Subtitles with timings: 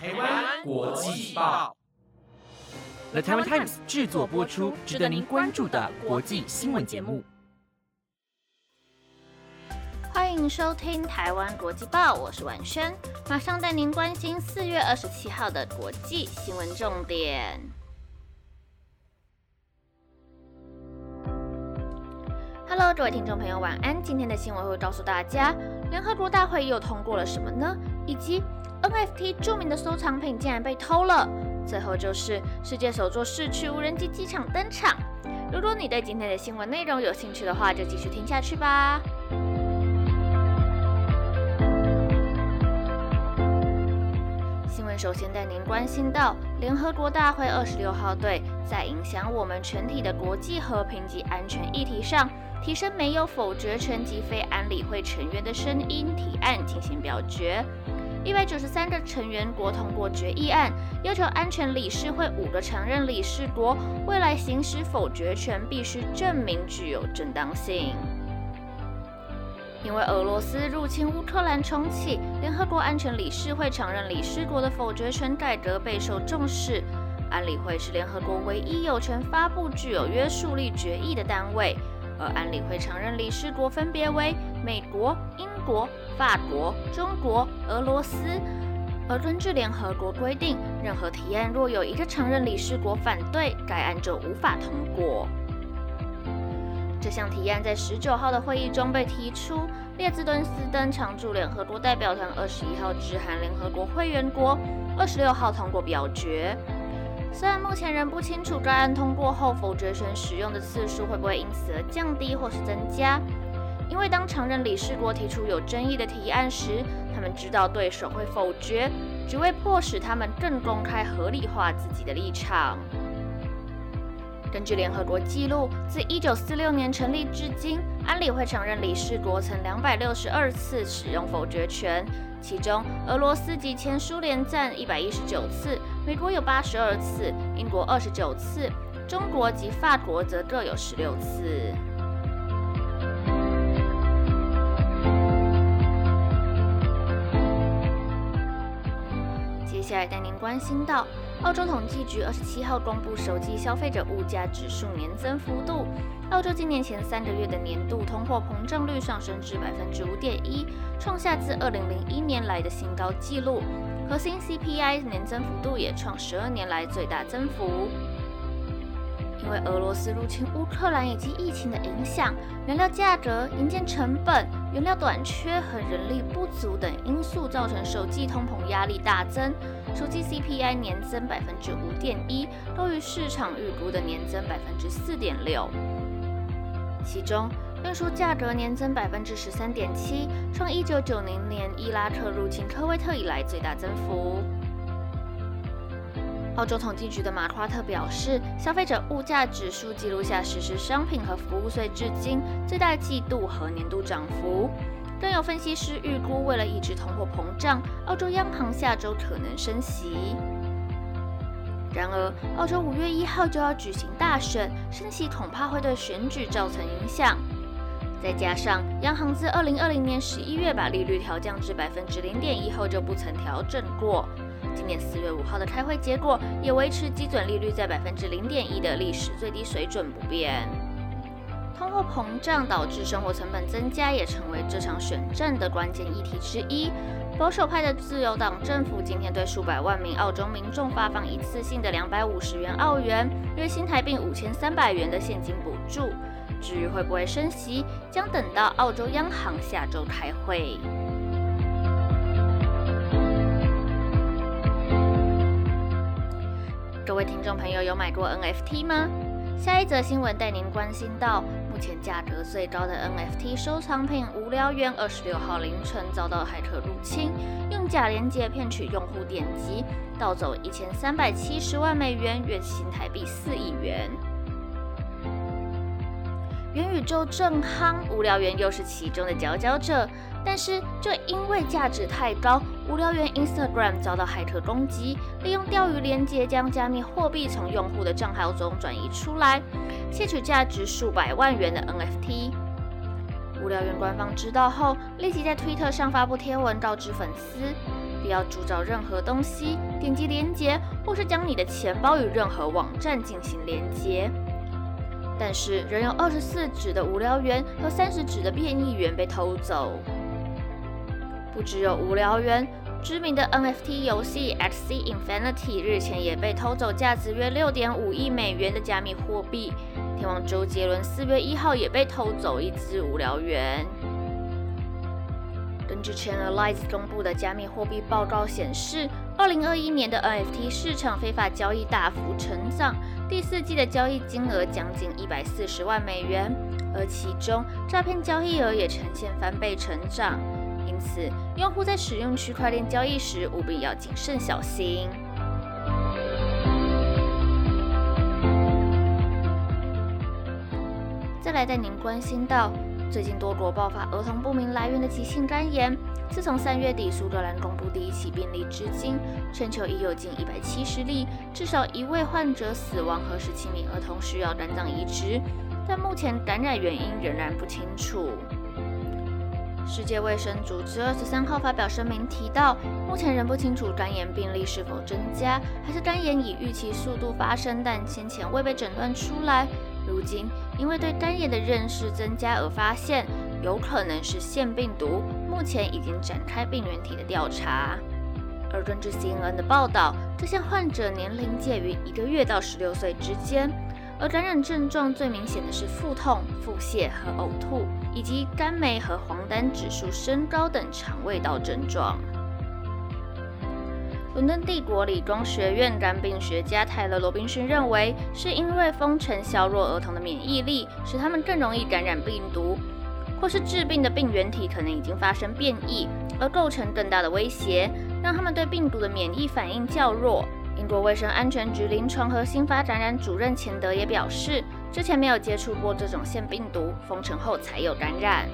[0.00, 1.76] 台湾国际报
[3.10, 7.24] ，The Taiwan Times 制作播出，值得您关注的国际新闻节目。
[10.12, 12.94] 欢迎收听台湾国际报，我是婉萱，
[13.28, 17.60] 马上带您关心四月二十七号的国际新闻重点。
[22.68, 24.00] Hello，各位听众朋友，晚安。
[24.00, 25.56] 今天的新闻会告诉大家，
[25.90, 27.76] 联合国大会又通过了什么呢？
[28.08, 28.42] 以及
[28.82, 31.28] NFT 著名的收藏品竟然被偷了。
[31.66, 34.96] 最后就是世界首座市区无人机机场登场。
[35.52, 38.98] 如果你对今天的新闻内容有兴趣的话，就继续听下去吧。
[44.70, 52.26] 新闻首先带您关心到，联合国大会二十六号对在影响我们全体的国际和平及安全议题上。
[52.60, 57.64] 提升没有否决权及非安理会成员的声音提案进行表决，
[58.24, 60.72] 一百九十三个成员国通过决议案，
[61.02, 67.94] 要求安全理事会五个常任理事国未来行使否决权必须证明具有正当性。
[69.84, 76.82] 因为俄罗斯入侵乌克兰重启，联合国安全理事会常任理事国的否决权改革备受重视。
[77.30, 81.76] 安理会是联合国唯一有权发布具有约束力决议的单位。
[82.18, 88.16] 而安理会常任理事国分别为美国、英国、法国、中国、俄罗斯。
[89.08, 95.26] 而根据联合国规定，任何提案若有一个常任理事国反对，该案就无法通过。
[97.00, 104.58] 这项提案在十九号的会议中被提出，列兹敦斯登常驻联合国代表团二十一号致函联合国会员国，
[104.98, 106.58] 二十六号通过表决。
[107.32, 113.20] 虽然目前仍不清楚该案通过后否决权使用的次数会不会因此而降低或是增加，
[113.88, 116.82] 因为当常任理事国提出有争议的提案时，
[117.14, 118.90] 他们知道对手会否决，
[119.28, 122.76] 只为迫使他们更公开合理化自己的立场。
[124.50, 132.04] 根据联合国记录，自1946年成立至今，安理会常任理事国曾262次使用否决权。
[132.40, 135.78] 其中，俄罗斯及前苏联占一百一十九次，
[136.08, 138.66] 美国有八十二次，英国二十九次，
[139.06, 141.70] 中国及法国则各有十六次。
[149.66, 151.06] 接下来带您关心到，
[151.42, 155.84] 澳洲统计局二十七号公布首季消费者物价指数年增幅度。
[156.30, 160.66] 澳洲今年前三个月的年度通货膨胀率上升至百分之五点一，
[160.98, 163.62] 创下自二零零一年来的新高纪录。
[164.08, 167.88] 核心 CPI 年增幅度也创十二年来最大增幅。
[169.40, 172.34] 因为俄罗斯入侵乌克兰以及疫情的影响，
[172.66, 179.54] 原料价格、营建成本、原料短缺和人力不足等因素，造成首季通膨压力大增。
[179.94, 185.68] 首季 CPI 年增百分之五点一，高于市场预估的年增百分之四点六。
[187.04, 187.48] 其中，
[187.84, 194.42] 运输价格年增百分之十三点七，创一九九零年伊拉克入侵科威特以来最大增幅。
[196.56, 204.68] 澳洲统计局的马夸特表示，消费者物价指数记录下实施商品和服务税至今最大季度和年度涨幅。
[205.20, 210.36] 更有分析师预估，为了抑制通货膨胀，澳洲央行下周可能升息。
[211.94, 217.36] 然而，澳洲五月一号就要举行大选，升息恐怕会对选举造成影响。
[218.22, 224.28] 再加上央行自二零二零年十一月把利率调降至百分之零点一后就不曾调整过，
[224.74, 230.68] 今年四月五号的开会结果也维持基准利率在百分之零点一的历史最低水准不变。
[231.78, 236.90] 通货膨胀导致生活成本增加，也成为这场选战的关键议题之一。
[237.38, 246.10] 保守派的自由党政府今天对数百万名澳洲民众发放一次性的两百五十元澳元（约新台币五千三百元）的现金补助。
[246.60, 250.78] 至于会不会升息，将等到澳洲央行下周开会。
[257.06, 259.08] 各位听众朋友，有买过 NFT 吗？
[259.58, 261.40] 下一则新闻带您关心到，
[261.72, 267.32] 目前价格最高的 NFT 收藏品“无聊猿”，二十六号凌晨遭到骇客入侵，
[267.70, 269.84] 用假链接骗取用户点击，
[270.16, 274.08] 盗走一千三百七十万美元，约新台币四亿元。
[276.74, 280.08] 元宇宙正夯，无聊猿又是其中的佼佼者。
[280.44, 289.60] 但是，就因为价值太高，无聊猿 Instagram 遭到骇客攻击，利用钓鱼链接将加密货币从用户的账号中转移出来，
[290.12, 292.52] 窃取价值数百万元的 NFT。
[293.60, 297.58] 无聊猿官方知道后，立即在推特上发布贴文告知粉丝，
[298.22, 304.30] 不要铸造任何东西，点击连接，或是将你的钱包与任何网站进行连接。
[305.38, 309.98] 但是，仍有二十四指的无聊猿和三十指的变异猿被偷走。
[311.54, 312.66] 不只有无聊猿，
[313.02, 319.72] 知名的 NFT 游戏 x Infinity 日前也被偷走价值约六点五亿美元的加密货币。
[320.16, 323.84] 天王周杰伦四月一号也被偷走一只无聊猿。
[325.98, 332.94] 根据 Chainalyze 公布的加密货币报告显示，二零二一年的 NFT 市场非法交易大幅成长，
[333.28, 336.54] 第四季的交易金额将近一百四十万美元，
[336.94, 340.38] 而其中诈骗交易额也呈现翻倍成长。
[340.86, 345.10] 因此，用户在使用区块链交易时务必要谨慎小心。
[351.42, 352.70] 再来带您关心到。
[353.10, 355.96] 最近多国爆发儿童不明来源的急性肝炎。
[356.30, 359.18] 自从三月底苏格兰公布第一起病例至今，
[359.50, 365.40] 全球已有近一百七十例，至少一位患者死亡和十七名儿童需要肝脏移植，
[365.86, 368.28] 但目前感染原因仍然不清楚。
[369.86, 372.76] 世界卫生组织二十三号发表声明提到，
[373.08, 379.66] 目前仍不清楚肝炎病例是否增加，还是肝炎以预期速度发生，但先前未被诊断出来。
[380.08, 383.26] 如今，因为对肝炎的认识增加而发现，
[383.62, 385.22] 有可能是腺病毒。
[385.50, 387.98] 目前已经展开病原体的调查。
[388.72, 393.70] 而根据 CNN 的报道，这些患者年龄介于一个月到十六岁之间，
[394.18, 402.18] 而感染症状最明显的是腹痛、腹泻和呕吐，以及肝酶和黄疸指数升高等肠胃道症状。
[404.38, 412.78] 伦敦帝国理工学院肝病学家泰勒·罗宾逊认为，是因为封城削弱儿童的免疫力，使他们更容易感染病毒，
[413.40, 416.06] 或是致病的病原体可能已经发生变异，
[416.38, 417.90] 而构成更大的威胁，
[418.22, 420.44] 让他们对病毒的免疫反应较弱。
[420.78, 424.62] 英国卫生安全局临床和新发感染主任钱德也表示，
[424.92, 428.48] 之前没有接触过这种腺病毒，封城后才有感染。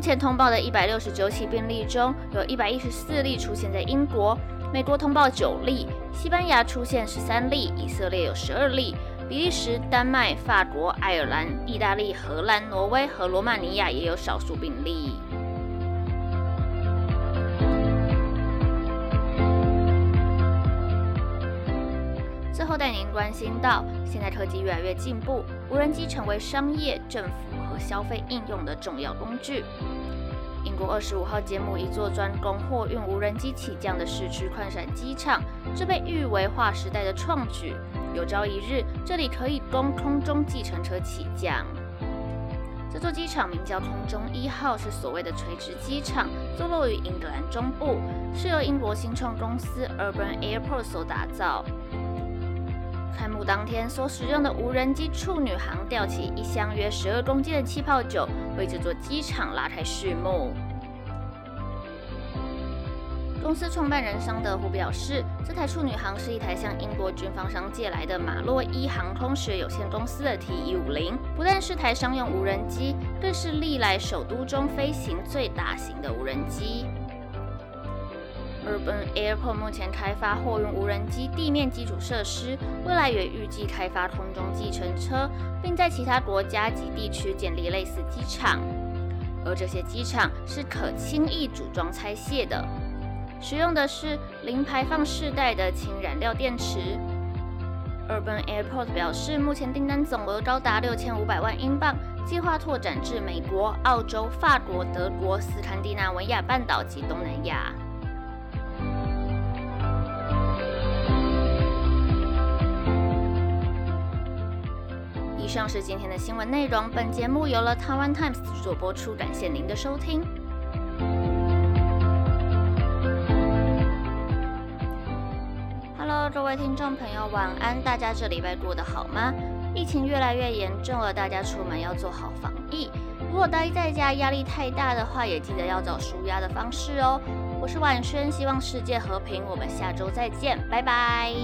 [0.00, 4.34] 目前通报的一百六十九起病例中，有一百一十四例出现在英国，
[4.72, 8.96] 美国通报九例，西班牙出现十三例，以色列有十二例，
[9.28, 15.18] 比利时、丹麦、法国、爱尔兰、意大利、荷兰、挪威和罗马尼亚也有少数病例。
[23.20, 27.30] 关心到，现在科技越来越进步，无人机成为商业、政府
[27.70, 27.78] 和。
[27.78, 29.62] 消费应用的重要工具。
[30.64, 35.42] 英国二十五号节目，一座专供货运无人机起降的市区宽闪机场，
[35.74, 37.74] 这被誉为划时代的创举。
[38.14, 41.66] 有朝一日，这里可以供空中计程车起降。
[42.90, 46.26] 这座机场名叫空中一号，是所谓的垂直机场，
[46.56, 47.98] 坐落于英格兰中部，
[48.34, 51.64] 是由英国新创公司 Urban Airport 所打造。
[53.16, 58.26] 开幕当天所使用的无人机“处女航”吊起一箱约十二公斤的气泡酒，
[58.56, 60.52] 为这座机场拉开序幕。
[63.42, 76.86] 公司创办人桑德胡表示，这台“处女航”是一台向英国军方商借来的马洛伊航空学有限公司的 T-150，不但是台商用无人机，更是历来首都中飞行最大型的无人机。
[78.66, 85.28] Urban Airport 目前开发货运无人机地面基础设施，未来也预计开发空中计程车，
[85.62, 88.60] 并在其他国家及地区建立类似机场。
[89.44, 92.62] 而这些机场是可轻易组装拆卸的，
[93.40, 96.98] 使用的是零排放世代的氢燃料电池。
[98.10, 107.72] Urban Airport 表示，目前订单总额高达六千五百万英镑，计划拓展至美国、澳洲、法国、德国、斯堪的纳维亚半岛及东南亚。
[115.50, 116.88] 以上是今天的新闻内容。
[116.90, 120.22] 本节目由了台湾 Times 制作播出，感谢您的收听。
[125.98, 127.82] Hello，各位听众朋友，晚安！
[127.82, 129.34] 大家这礼拜过得好吗？
[129.74, 132.88] 疫情越来越严重了，大家出门要做好防疫。
[133.28, 137.20] 如果待在家压力太大的话，也记得要找舒压的方式哦。
[137.60, 139.42] 我是婉萱，希望世界和平。
[139.44, 141.34] 我们下周再见，拜拜。